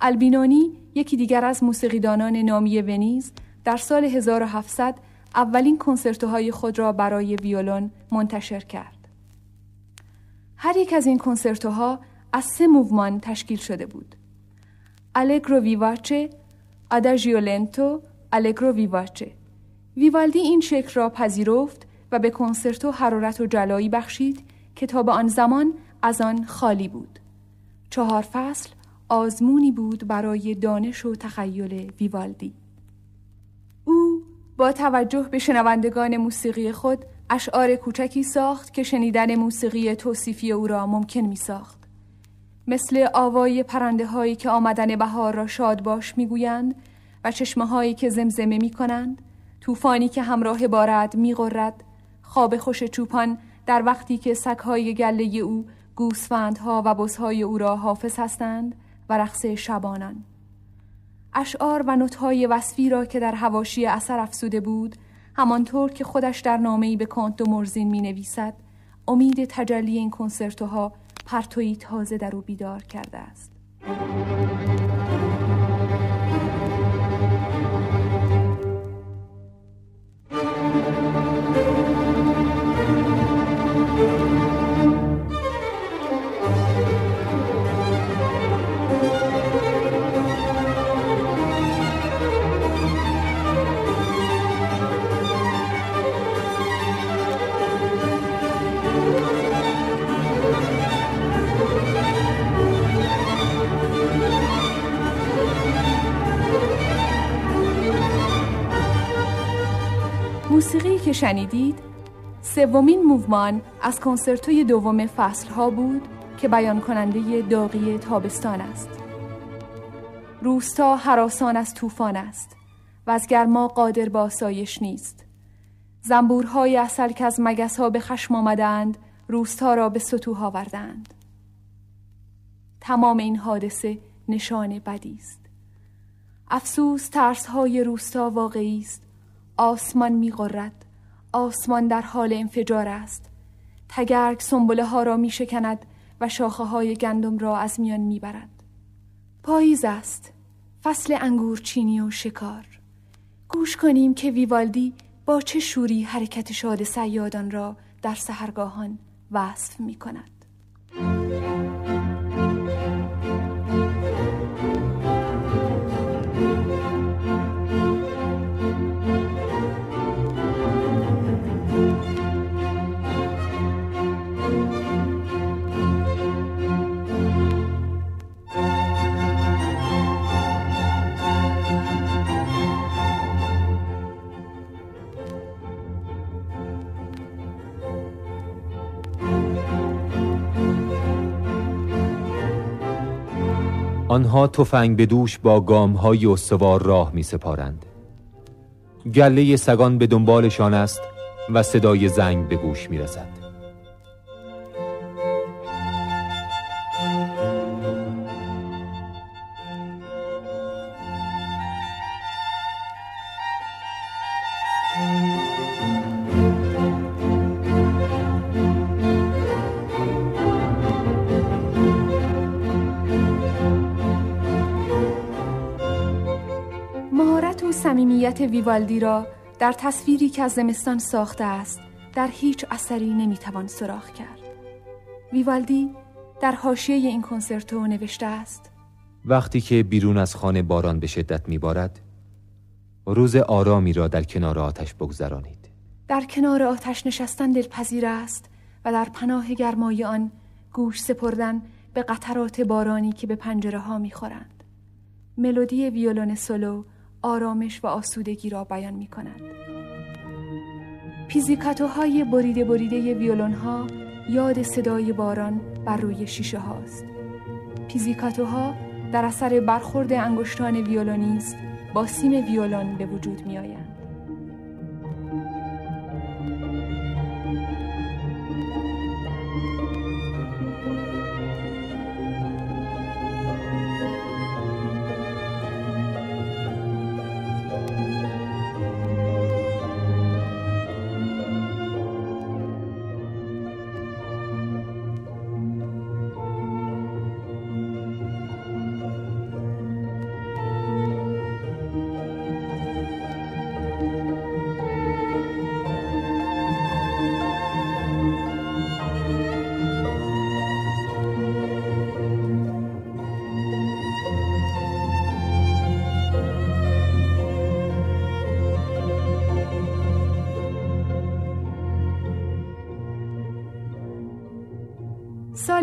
البینونی 0.00 0.72
یکی 0.94 1.16
دیگر 1.16 1.44
از 1.44 1.64
موسیقیدانان 1.64 2.36
نامی 2.36 2.82
ونیز 2.82 3.32
در 3.64 3.76
سال 3.76 4.04
1700 4.04 4.94
اولین 5.34 5.78
کنسرتوهای 5.78 6.50
خود 6.50 6.78
را 6.78 6.92
برای 6.92 7.36
ویولون 7.36 7.90
منتشر 8.12 8.60
کرد. 8.60 9.08
هر 10.56 10.76
یک 10.76 10.92
از 10.92 11.06
این 11.06 11.18
کنسرتوها 11.18 12.00
از 12.32 12.44
سه 12.44 12.66
موومان 12.66 13.20
تشکیل 13.20 13.58
شده 13.58 13.86
بود. 13.86 14.14
الگرو 15.14 15.58
ویواچه، 15.60 16.30
آداژیو 16.90 17.40
لنتو، 17.40 18.00
الگرو 18.32 18.72
ویواچه. 18.72 19.43
ویوالدی 19.96 20.38
این 20.38 20.60
شکل 20.60 20.94
را 20.94 21.10
پذیرفت 21.10 21.86
و 22.12 22.18
به 22.18 22.30
کنسرتو 22.30 22.90
حرارت 22.90 23.40
و 23.40 23.46
جلایی 23.46 23.88
بخشید 23.88 24.40
که 24.76 24.86
تا 24.86 25.02
به 25.02 25.12
آن 25.12 25.28
زمان 25.28 25.72
از 26.02 26.20
آن 26.20 26.44
خالی 26.44 26.88
بود. 26.88 27.18
چهار 27.90 28.22
فصل 28.22 28.70
آزمونی 29.08 29.72
بود 29.72 30.06
برای 30.06 30.54
دانش 30.54 31.06
و 31.06 31.14
تخیل 31.14 31.92
ویوالدی. 32.00 32.54
او 33.84 34.22
با 34.56 34.72
توجه 34.72 35.22
به 35.22 35.38
شنوندگان 35.38 36.16
موسیقی 36.16 36.72
خود 36.72 37.04
اشعار 37.30 37.76
کوچکی 37.76 38.22
ساخت 38.22 38.74
که 38.74 38.82
شنیدن 38.82 39.34
موسیقی 39.34 39.94
توصیفی 39.94 40.52
او 40.52 40.66
را 40.66 40.86
ممکن 40.86 41.20
می 41.20 41.36
ساخت. 41.36 41.78
مثل 42.66 43.06
آوای 43.14 43.62
پرنده 43.62 44.06
هایی 44.06 44.36
که 44.36 44.50
آمدن 44.50 44.96
بهار 44.96 45.34
را 45.34 45.46
شاد 45.46 45.82
باش 45.82 46.18
می 46.18 46.26
گویند 46.26 46.74
و 47.24 47.30
چشمه 47.30 47.66
هایی 47.66 47.94
که 47.94 48.10
زمزمه 48.10 48.58
می 48.58 48.70
کنند، 48.70 49.22
طوفانی 49.64 50.08
که 50.08 50.22
همراه 50.22 50.68
بارد 50.68 51.16
می 51.16 51.34
غرد، 51.34 51.84
خواب 52.22 52.56
خوش 52.56 52.84
چوپان 52.84 53.38
در 53.66 53.82
وقتی 53.86 54.18
که 54.18 54.34
سگهای 54.34 54.94
گله 54.94 55.38
او 55.38 55.66
گوسفندها 55.96 56.82
و 56.84 56.94
بزهای 56.94 57.42
او 57.42 57.58
را 57.58 57.76
حافظ 57.76 58.18
هستند 58.18 58.74
و 59.08 59.18
رقص 59.18 59.46
شبانان. 59.46 60.24
اشعار 61.34 61.84
و 61.86 61.96
نوتهای 61.96 62.46
وصفی 62.46 62.90
را 62.90 63.04
که 63.04 63.20
در 63.20 63.34
هواشی 63.34 63.86
اثر 63.86 64.18
افسوده 64.18 64.60
بود 64.60 64.96
همانطور 65.36 65.90
که 65.90 66.04
خودش 66.04 66.40
در 66.40 66.56
نامه‌ای 66.56 66.96
به 66.96 67.06
کانت 67.06 67.40
و 67.40 67.50
مرزین 67.50 67.90
می 67.90 68.00
نویسد 68.00 68.54
امید 69.08 69.44
تجلی 69.44 69.98
این 69.98 70.10
کنسرتوها 70.10 70.92
پرتویی 71.26 71.76
تازه 71.76 72.18
در 72.18 72.36
او 72.36 72.42
بیدار 72.42 72.82
کرده 72.82 73.18
است. 73.18 73.52
شنیدید؟ 111.14 111.78
سومین 112.42 113.02
موومان 113.02 113.62
از 113.82 114.00
کنسرتوی 114.00 114.64
دوم 114.64 115.06
فصل 115.06 115.48
ها 115.48 115.70
بود 115.70 116.08
که 116.38 116.48
بیان 116.48 116.80
کننده 116.80 117.42
داغی 117.42 117.98
تابستان 117.98 118.60
است. 118.60 118.88
روستا 120.42 120.96
حراسان 120.96 121.56
از 121.56 121.74
طوفان 121.74 122.16
است 122.16 122.56
و 123.06 123.10
از 123.10 123.26
گرما 123.26 123.68
قادر 123.68 124.08
با 124.08 124.28
سایش 124.28 124.82
نیست. 124.82 125.24
زنبورهای 126.00 126.76
اصل 126.76 127.08
که 127.08 127.24
از 127.24 127.36
مگس 127.38 127.80
ها 127.80 127.90
به 127.90 128.00
خشم 128.00 128.34
آمدند 128.34 128.98
روستا 129.28 129.74
را 129.74 129.88
به 129.88 129.98
سطوح 129.98 130.44
آوردند. 130.44 131.14
تمام 132.80 133.16
این 133.16 133.36
حادثه 133.36 133.98
نشان 134.28 134.78
بدی 134.78 135.18
است. 135.20 135.40
افسوس 136.50 137.08
ترس 137.08 137.46
های 137.46 137.84
روستا 137.84 138.30
واقعی 138.30 138.80
است. 138.80 139.02
آسمان 139.56 140.12
میغرد. 140.12 140.83
آسمان 141.34 141.88
در 141.88 142.02
حال 142.02 142.32
انفجار 142.32 142.88
است 142.88 143.30
تگرگ 143.88 144.40
سنبله 144.40 144.84
ها 144.84 145.02
را 145.02 145.16
می 145.16 145.30
شکند 145.30 145.86
و 146.20 146.28
شاخه 146.28 146.64
های 146.64 146.94
گندم 146.94 147.38
را 147.38 147.58
از 147.58 147.80
میان 147.80 148.00
می 148.00 148.20
برد. 148.20 148.48
پاییز 149.42 149.84
است 149.84 150.32
فصل 150.82 151.18
انگور 151.20 151.58
چینی 151.58 152.00
و 152.00 152.10
شکار 152.10 152.66
گوش 153.48 153.76
کنیم 153.76 154.14
که 154.14 154.30
ویوالدی 154.30 154.94
با 155.26 155.40
چه 155.40 155.60
شوری 155.60 156.02
حرکت 156.02 156.52
شاد 156.52 156.82
سیادان 156.82 157.50
را 157.50 157.76
در 158.02 158.14
سهرگاهان 158.14 158.98
وصف 159.32 159.80
می 159.80 159.94
کند. 159.94 160.33
آنها 194.14 194.46
تفنگ 194.46 194.96
به 194.96 195.06
دوش 195.06 195.38
با 195.38 195.60
گام 195.60 195.92
های 195.92 196.26
استوار 196.26 196.82
راه 196.82 197.10
می 197.14 197.22
سپارند. 197.22 197.86
گله 199.14 199.56
سگان 199.56 199.98
به 199.98 200.06
دنبالشان 200.06 200.74
است 200.74 201.00
و 201.54 201.62
صدای 201.62 202.08
زنگ 202.08 202.48
به 202.48 202.56
گوش 202.56 202.90
می 202.90 202.98
رسد. 202.98 203.43
ویوالدی 228.64 229.00
را 229.00 229.26
در 229.58 229.72
تصویری 229.72 230.28
که 230.28 230.42
از 230.42 230.52
زمستان 230.52 230.98
ساخته 230.98 231.44
است 231.44 231.80
در 232.14 232.28
هیچ 232.32 232.64
اثری 232.70 233.14
نمی‌توان 233.14 233.66
سراخ 233.66 234.10
کرد. 234.10 234.38
ویوالدی 235.32 235.90
در 236.40 236.52
حاشیه 236.52 236.96
این 236.96 237.22
کنسرتو 237.22 237.86
نوشته 237.86 238.26
است. 238.26 238.70
وقتی 239.24 239.60
که 239.60 239.82
بیرون 239.82 240.18
از 240.18 240.36
خانه 240.36 240.62
باران 240.62 241.00
به 241.00 241.06
شدت 241.06 241.48
میبارد 241.48 242.00
روز 243.06 243.36
آرامی 243.36 243.92
را 243.92 244.08
در 244.08 244.22
کنار 244.22 244.58
آتش 244.58 244.94
بگذرانید. 244.94 245.68
در 246.08 246.24
کنار 246.24 246.62
آتش 246.62 247.06
نشستن 247.06 247.50
دلپذیر 247.50 248.06
است 248.06 248.50
و 248.84 248.92
در 248.92 249.08
پناه 249.14 249.54
گرمای 249.54 250.04
آن 250.04 250.32
گوش 250.72 251.02
سپردن 251.02 251.62
به 251.94 252.02
قطرات 252.02 252.60
بارانی 252.60 253.12
که 253.12 253.26
به 253.26 253.36
پنجره 253.36 253.78
ها 253.78 253.98
می‌خورند. 253.98 254.64
ملودی 255.38 255.90
ویولون 255.90 256.34
سولو 256.34 256.84
آرامش 257.24 257.84
و 257.84 257.86
آسودگی 257.86 258.50
را 258.50 258.64
بیان 258.64 258.94
می 258.94 259.06
کند. 259.06 259.40
پیزیکاتوهای 261.28 262.24
بریده 262.24 262.64
بریده 262.64 263.14
ویولون 263.14 263.52
ها 263.52 263.86
یاد 264.30 264.62
صدای 264.62 265.12
باران 265.12 265.60
بر 265.84 265.96
روی 265.96 266.26
شیشه 266.26 266.58
هاست 266.58 267.04
پیزیکاتوها 267.88 268.74
در 269.12 269.24
اثر 269.24 269.60
برخورد 269.60 270.12
انگشتان 270.12 270.76
ویولونیست 270.76 271.56
با 271.94 272.06
سیم 272.06 272.32
ویولون 272.32 272.96
به 272.96 273.06
وجود 273.06 273.46
می 273.46 273.58
آیند. 273.58 273.93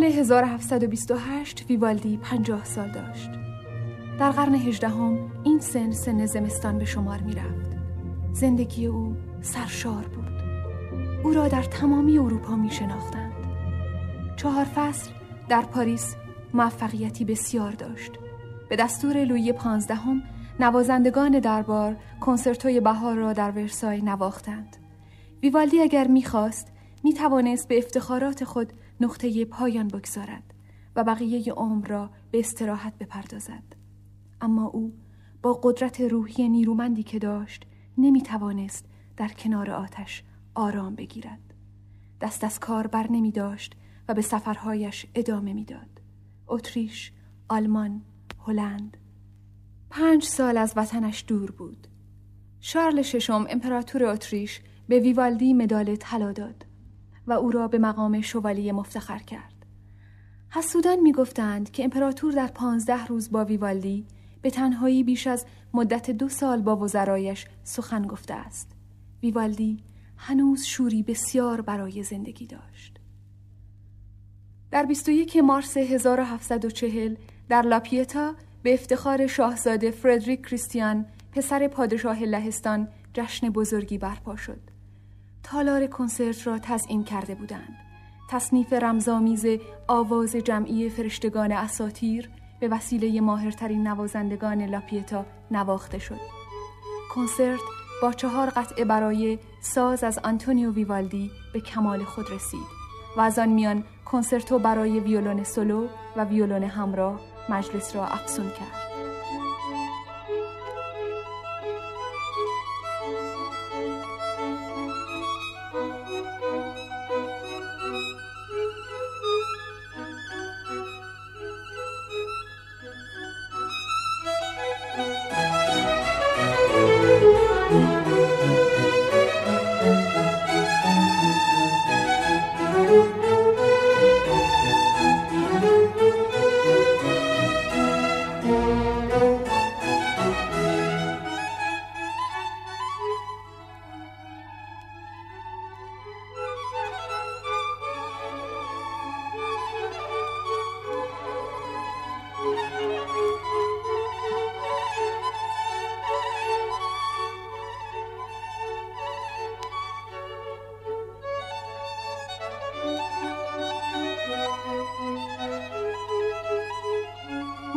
سال 0.02 0.10
1728 0.10 1.66
ویوالدی 1.70 2.18
50 2.18 2.66
سال 2.66 2.92
داشت. 2.92 3.30
در 4.20 4.32
قرن 4.32 4.56
هجدهم 4.56 5.32
این 5.44 5.60
سن 5.60 5.92
سن 5.92 6.26
زمستان 6.26 6.78
به 6.78 6.86
شمار 6.86 7.22
می 7.22 7.34
رفت. 7.34 7.72
زندگی 8.34 8.86
او 8.86 9.16
سرشار 9.42 10.08
بود. 10.08 10.42
او 11.24 11.34
را 11.34 11.48
در 11.48 11.64
تمامی 11.64 12.18
اروپا 12.18 12.56
می 12.56 12.72
شناختند. 12.72 13.34
چهار 14.36 14.66
فصل 14.66 15.12
در 15.50 15.62
پاریس 15.62 16.16
موفقیتی 16.54 17.26
بسیار 17.26 17.72
داشت. 17.72 18.12
به 18.70 18.76
دستور 18.76 19.24
لویی 19.24 19.54
پانزدهم 19.54 20.24
نوازندگان 20.60 21.40
دربار 21.40 21.96
کنسرتوی 22.22 22.80
بهار 22.80 23.16
را 23.16 23.34
در 23.34 23.52
ورسای 23.52 24.02
نواختند. 24.02 24.78
ویوالدی 25.44 25.80
اگر 25.80 26.08
می‌خواست 26.08 26.68
می 27.04 27.14
توانست 27.14 27.68
به 27.68 27.78
افتخارات 27.78 28.44
خود 28.44 28.74
نقطه 29.02 29.46
پایان 29.46 29.88
بگذارد 29.88 30.54
و 30.96 31.04
بقیه 31.04 31.54
عمر 31.54 31.88
را 31.88 32.10
به 32.32 32.40
استراحت 32.40 32.98
بپردازد. 32.98 33.64
اما 34.42 34.66
او 34.66 34.94
با 35.42 35.60
قدرت 35.64 36.02
روحی 36.02 36.50
نیرومندی 36.50 37.04
که 37.04 37.20
داشت 37.20 37.66
نمی 37.98 38.22
توانست 38.22 38.86
در 39.18 39.28
کنار 39.28 39.72
آتش 39.72 40.24
آرام 40.56 40.96
بگیرد. 40.96 41.54
دست 42.22 42.44
از 42.44 42.60
کار 42.60 42.88
بر 42.88 43.12
نمی 43.12 43.32
داشت 43.32 43.76
و 44.08 44.14
به 44.14 44.22
سفرهایش 44.22 45.06
ادامه 45.16 45.54
می‌داد. 45.54 46.02
اتریش، 46.48 47.12
آلمان، 47.50 48.02
هلند. 48.48 48.98
پنج 49.90 50.24
سال 50.24 50.58
از 50.58 50.74
وطنش 50.76 51.26
دور 51.28 51.52
بود. 51.52 51.88
شارل 52.60 53.02
ششم 53.02 53.46
امپراتور 53.50 54.04
اتریش 54.04 54.62
به 54.88 55.00
ویوالدی 55.00 55.54
مدال 55.54 55.96
طلا 55.96 56.32
داد. 56.32 56.66
و 57.28 57.34
او 57.34 57.52
را 57.52 57.68
به 57.68 57.78
مقام 57.78 58.22
شوالیه 58.22 58.74
مفتخر 58.74 59.20
کرد. 59.20 59.66
حسودان 60.50 61.00
می 61.00 61.12
گفتند 61.12 61.72
که 61.72 61.84
امپراتور 61.84 62.32
در 62.32 62.48
پانزده 62.48 63.06
روز 63.06 63.32
با 63.32 63.46
ویوالدی 63.46 64.06
به 64.42 64.50
تنهایی 64.50 65.04
بیش 65.04 65.28
از 65.28 65.46
مدت 65.74 66.12
دو 66.12 66.30
سال 66.30 66.62
با 66.62 66.76
وزرایش 66.76 67.46
سخن 67.64 68.08
گفته 68.08 68.34
است. 68.34 68.72
ویوالدی 69.24 69.84
هنوز 70.18 70.64
شوری 70.64 71.04
بسیار 71.04 71.62
برای 71.62 72.04
زندگی 72.04 72.48
داشت. 72.48 73.00
در 74.72 74.86
21 74.86 75.38
مارس 75.38 75.78
1740 75.78 77.16
در 77.50 77.62
لاپیتا 77.62 78.36
به 78.64 78.74
افتخار 78.74 79.28
شاهزاده 79.28 79.92
فردریک 79.92 80.46
کریستیان 80.46 81.06
پسر 81.32 81.68
پادشاه 81.68 82.24
لهستان 82.24 82.88
جشن 83.14 83.50
بزرگی 83.50 83.98
برپا 83.98 84.36
شد. 84.36 84.71
تالار 85.44 85.88
کنسرت 85.88 86.48
را 86.48 86.60
تزئین 86.60 87.04
کرده 87.04 87.36
بودند. 87.36 87.78
تصنیف 88.30 88.74
رمزآمیز 88.74 89.46
آواز 89.88 90.36
جمعی 90.36 90.90
فرشتگان 90.90 91.52
اساطیر 91.52 92.30
به 92.60 92.68
وسیله 92.68 93.22
ماهرترین 93.22 93.88
نوازندگان 93.88 94.62
لاپیتا 94.62 95.26
نواخته 95.52 96.00
شد. 96.00 96.20
کنسرت 97.16 97.60
با 98.02 98.14
چهار 98.14 98.50
قطعه 98.50 98.86
برای 98.86 99.40
ساز 99.62 100.04
از 100.04 100.20
آنتونیو 100.24 100.72
ویوالدی 100.72 101.32
به 101.54 101.60
کمال 101.60 102.04
خود 102.04 102.32
رسید 102.32 102.82
و 103.18 103.22
از 103.22 103.40
آن 103.40 103.50
میان 103.50 103.84
کنسرتو 104.06 104.60
برای 104.60 105.00
ویولون 105.00 105.44
سولو 105.44 105.88
و 106.18 106.26
ویولون 106.26 106.64
همراه 106.64 107.20
مجلس 107.50 107.96
را 107.96 108.08
افسون 108.08 108.50
کرد. 108.50 109.01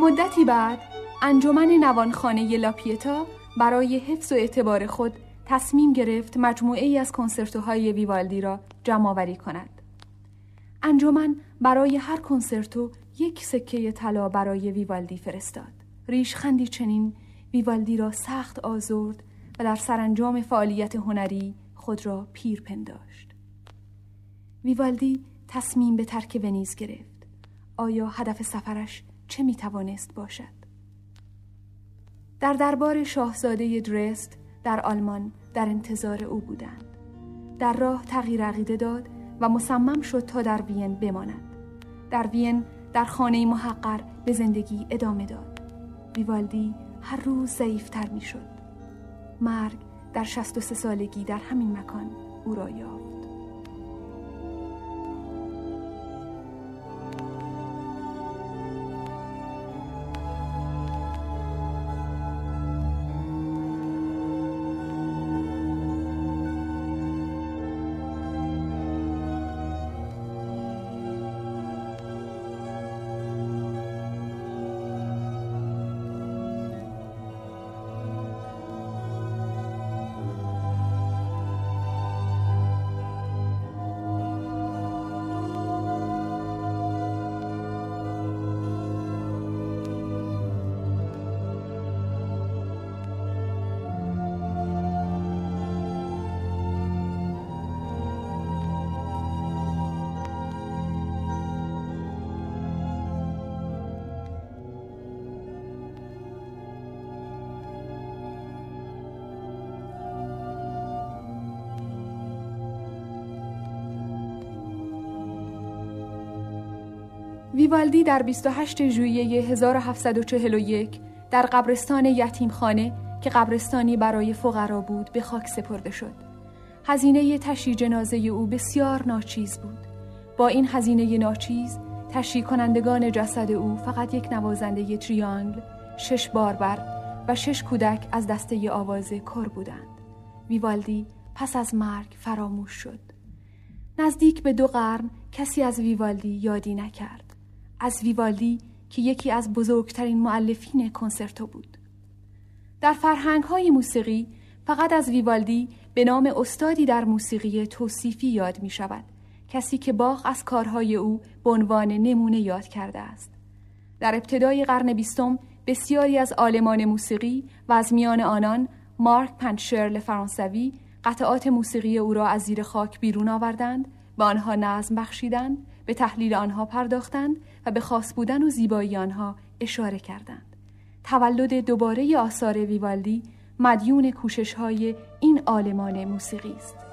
مدتی 0.05 0.45
بعد 0.45 0.79
انجمن 1.21 1.67
نوانخانه 1.67 2.57
لاپیتا 2.57 3.25
برای 3.57 3.97
حفظ 3.97 4.31
و 4.31 4.35
اعتبار 4.35 4.87
خود 4.87 5.13
تصمیم 5.45 5.93
گرفت 5.93 6.37
مجموعه 6.37 6.85
ای 6.85 6.97
از 6.97 7.11
کنسرتوهای 7.11 7.91
ویوالدی 7.91 8.41
را 8.41 8.59
جمع 8.83 9.09
آوری 9.09 9.35
کند. 9.35 9.81
انجمن 10.83 11.35
برای 11.61 11.97
هر 11.97 12.17
کنسرتو 12.17 12.91
یک 13.19 13.45
سکه 13.45 13.91
طلا 13.91 14.29
برای 14.29 14.71
ویوالدی 14.71 15.17
فرستاد. 15.17 15.73
ریشخندی 16.07 16.67
چنین 16.67 17.13
ویوالدی 17.53 17.97
را 17.97 18.11
سخت 18.11 18.59
آزرد 18.59 19.23
و 19.59 19.63
در 19.63 19.75
سرانجام 19.75 20.41
فعالیت 20.41 20.95
هنری 20.95 21.55
خود 21.75 22.05
را 22.05 22.27
پیر 22.33 22.61
پنداشت. 22.61 23.35
ویوالدی 24.65 25.25
تصمیم 25.47 25.95
به 25.95 26.05
ترک 26.05 26.39
ونیز 26.43 26.75
گرفت. 26.75 27.27
آیا 27.77 28.07
هدف 28.07 28.41
سفرش 28.41 29.03
چه 29.27 29.43
می 29.43 29.55
توانست 29.55 30.13
باشد؟ 30.13 30.65
در 32.39 32.53
دربار 32.53 33.03
شاهزاده 33.03 33.79
درست 33.79 34.37
در 34.63 34.79
آلمان 34.81 35.31
در 35.53 35.69
انتظار 35.69 36.23
او 36.23 36.39
بودند. 36.39 36.83
در 37.59 37.73
راه 37.73 38.05
تغییر 38.05 38.43
عقیده 38.43 38.75
داد 38.75 39.09
و 39.39 39.49
مصمم 39.49 40.01
شد 40.01 40.19
تا 40.19 40.41
در 40.41 40.61
وین 40.61 40.95
بماند. 40.95 41.55
در 42.11 42.27
وین 42.27 42.63
در 42.93 43.05
خانه 43.05 43.45
محقر 43.45 43.99
به 44.25 44.33
زندگی 44.33 44.87
ادامه 44.89 45.25
داد. 45.25 45.61
ویوالدی 46.17 46.75
هر 47.01 47.21
روز 47.21 47.49
ضعیفتر 47.49 48.09
می 48.09 48.21
شد. 48.21 48.55
مرگ 49.41 49.77
در 50.13 50.23
63 50.23 50.75
سالگی 50.75 51.23
در 51.23 51.37
همین 51.37 51.71
مکان 51.71 52.11
او 52.45 52.55
را 52.55 52.69
یافت. 52.69 53.14
ویوالدی 117.55 118.03
در 118.03 118.21
28 118.21 118.89
ژوئیه 118.89 119.41
1741 119.41 120.99
در 121.31 121.41
قبرستان 121.41 122.05
یتیمخانه 122.05 122.93
که 123.21 123.29
قبرستانی 123.29 123.97
برای 123.97 124.33
فقرا 124.33 124.81
بود 124.81 125.09
به 125.11 125.21
خاک 125.21 125.47
سپرده 125.47 125.91
شد. 125.91 126.13
هزینه 126.85 127.37
تشییع 127.37 127.75
جنازه 127.75 128.17
او 128.17 128.47
بسیار 128.47 129.03
ناچیز 129.05 129.57
بود. 129.57 129.77
با 130.37 130.47
این 130.47 130.67
هزینه 130.71 131.17
ناچیز 131.17 131.79
تشییع 132.11 132.43
کنندگان 132.43 133.11
جسد 133.11 133.51
او 133.51 133.75
فقط 133.77 134.13
یک 134.13 134.33
نوازنده 134.33 134.97
تریانگل، 134.97 135.61
شش 135.97 136.29
باربر 136.29 136.79
و 137.27 137.35
شش 137.35 137.63
کودک 137.63 138.07
از 138.11 138.27
دسته 138.27 138.71
آواز 138.71 139.09
کر 139.09 139.47
بودند. 139.47 140.01
ویوالدی 140.49 141.07
پس 141.35 141.55
از 141.55 141.75
مرگ 141.75 142.15
فراموش 142.19 142.71
شد. 142.71 142.99
نزدیک 143.99 144.43
به 144.43 144.53
دو 144.53 144.67
قرن 144.67 145.09
کسی 145.31 145.63
از 145.63 145.79
ویوالدی 145.79 146.29
یادی 146.29 146.75
نکرد. 146.75 147.24
از 147.79 147.99
ویوالدی 148.03 148.57
که 148.89 149.01
یکی 149.01 149.31
از 149.31 149.53
بزرگترین 149.53 150.17
معلفین 150.17 150.89
کنسرتو 150.89 151.47
بود. 151.47 151.77
در 152.81 152.93
فرهنگ 152.93 153.43
های 153.43 153.69
موسیقی 153.69 154.27
فقط 154.67 154.93
از 154.93 155.09
ویوالدی 155.09 155.69
به 155.93 156.03
نام 156.03 156.33
استادی 156.37 156.85
در 156.85 157.05
موسیقی 157.05 157.67
توصیفی 157.67 158.27
یاد 158.27 158.61
می 158.61 158.69
شود. 158.69 159.03
کسی 159.49 159.77
که 159.77 159.93
باغ 159.93 160.21
از 160.25 160.43
کارهای 160.43 160.95
او 160.95 161.21
به 161.43 161.49
عنوان 161.49 161.91
نمونه 161.91 162.39
یاد 162.39 162.67
کرده 162.67 162.99
است. 162.99 163.31
در 163.99 164.15
ابتدای 164.15 164.65
قرن 164.65 164.93
بیستم 164.93 165.39
بسیاری 165.67 166.17
از 166.17 166.33
آلمان 166.33 166.85
موسیقی 166.85 167.43
و 167.69 167.73
از 167.73 167.93
میان 167.93 168.21
آنان 168.21 168.67
مارک 168.99 169.37
پنشرل 169.37 169.99
فرانسوی 169.99 170.73
قطعات 171.03 171.47
موسیقی 171.47 171.97
او 171.97 172.13
را 172.13 172.27
از 172.27 172.41
زیر 172.41 172.61
خاک 172.61 172.99
بیرون 172.99 173.29
آوردند 173.29 173.87
و 174.17 174.23
آنها 174.23 174.55
نظم 174.55 174.95
بخشیدند 174.95 175.57
به 175.85 175.93
تحلیل 175.93 176.33
آنها 176.33 176.65
پرداختند 176.65 177.35
و 177.65 177.71
به 177.71 177.79
خاص 177.79 178.13
بودن 178.13 178.43
و 178.43 178.49
زیبایی 178.49 178.97
آنها 178.97 179.35
اشاره 179.59 179.99
کردند. 179.99 180.55
تولد 181.03 181.53
دوباره 181.53 182.17
آثار 182.17 182.57
ویوالدی 182.57 183.23
مدیون 183.59 184.11
کوشش 184.11 184.53
های 184.53 184.95
این 185.19 185.41
آلمان 185.45 186.05
موسیقی 186.05 186.53
است. 186.53 186.84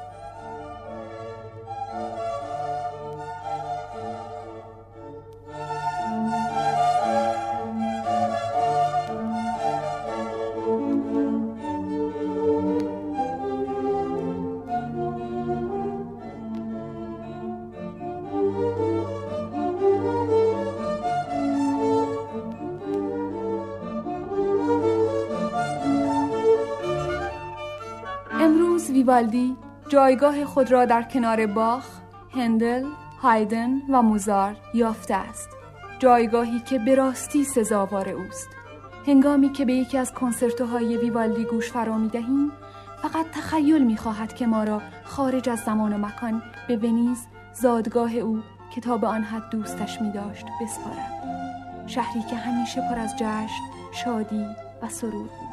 ویوالدی 29.12 29.56
جایگاه 29.88 30.44
خود 30.44 30.72
را 30.72 30.84
در 30.84 31.02
کنار 31.02 31.46
باخ، 31.46 31.86
هندل، 32.34 32.84
هایدن 33.22 33.82
و 33.88 34.02
موزار 34.02 34.56
یافته 34.74 35.14
است. 35.14 35.48
جایگاهی 35.98 36.60
که 36.60 36.78
به 36.78 36.94
راستی 36.94 37.44
سزاوار 37.44 38.08
اوست. 38.08 38.48
هنگامی 39.06 39.52
که 39.52 39.64
به 39.64 39.72
یکی 39.72 39.98
از 39.98 40.12
کنسرتوهای 40.12 40.96
ویوالدی 40.96 41.44
گوش 41.44 41.70
فرا 41.70 41.98
می 41.98 42.08
دهیم، 42.08 42.52
فقط 43.02 43.26
تخیل 43.34 43.84
می 43.84 43.96
خواهد 43.96 44.34
که 44.34 44.46
ما 44.46 44.64
را 44.64 44.82
خارج 45.04 45.48
از 45.48 45.58
زمان 45.58 45.92
و 45.92 46.06
مکان 46.06 46.42
به 46.68 46.76
ونیز 46.76 47.26
زادگاه 47.52 48.14
او 48.14 48.40
که 48.74 48.80
تا 48.80 48.96
به 48.96 49.06
آن 49.06 49.22
حد 49.22 49.50
دوستش 49.50 50.00
می 50.00 50.12
داشت 50.12 50.46
بسپارد. 50.62 51.22
شهری 51.86 52.22
که 52.30 52.36
همیشه 52.36 52.80
پر 52.80 52.98
از 52.98 53.16
جشن، 53.16 53.62
شادی 53.92 54.46
و 54.82 54.88
سرور 54.88 55.22
بود. 55.22 55.52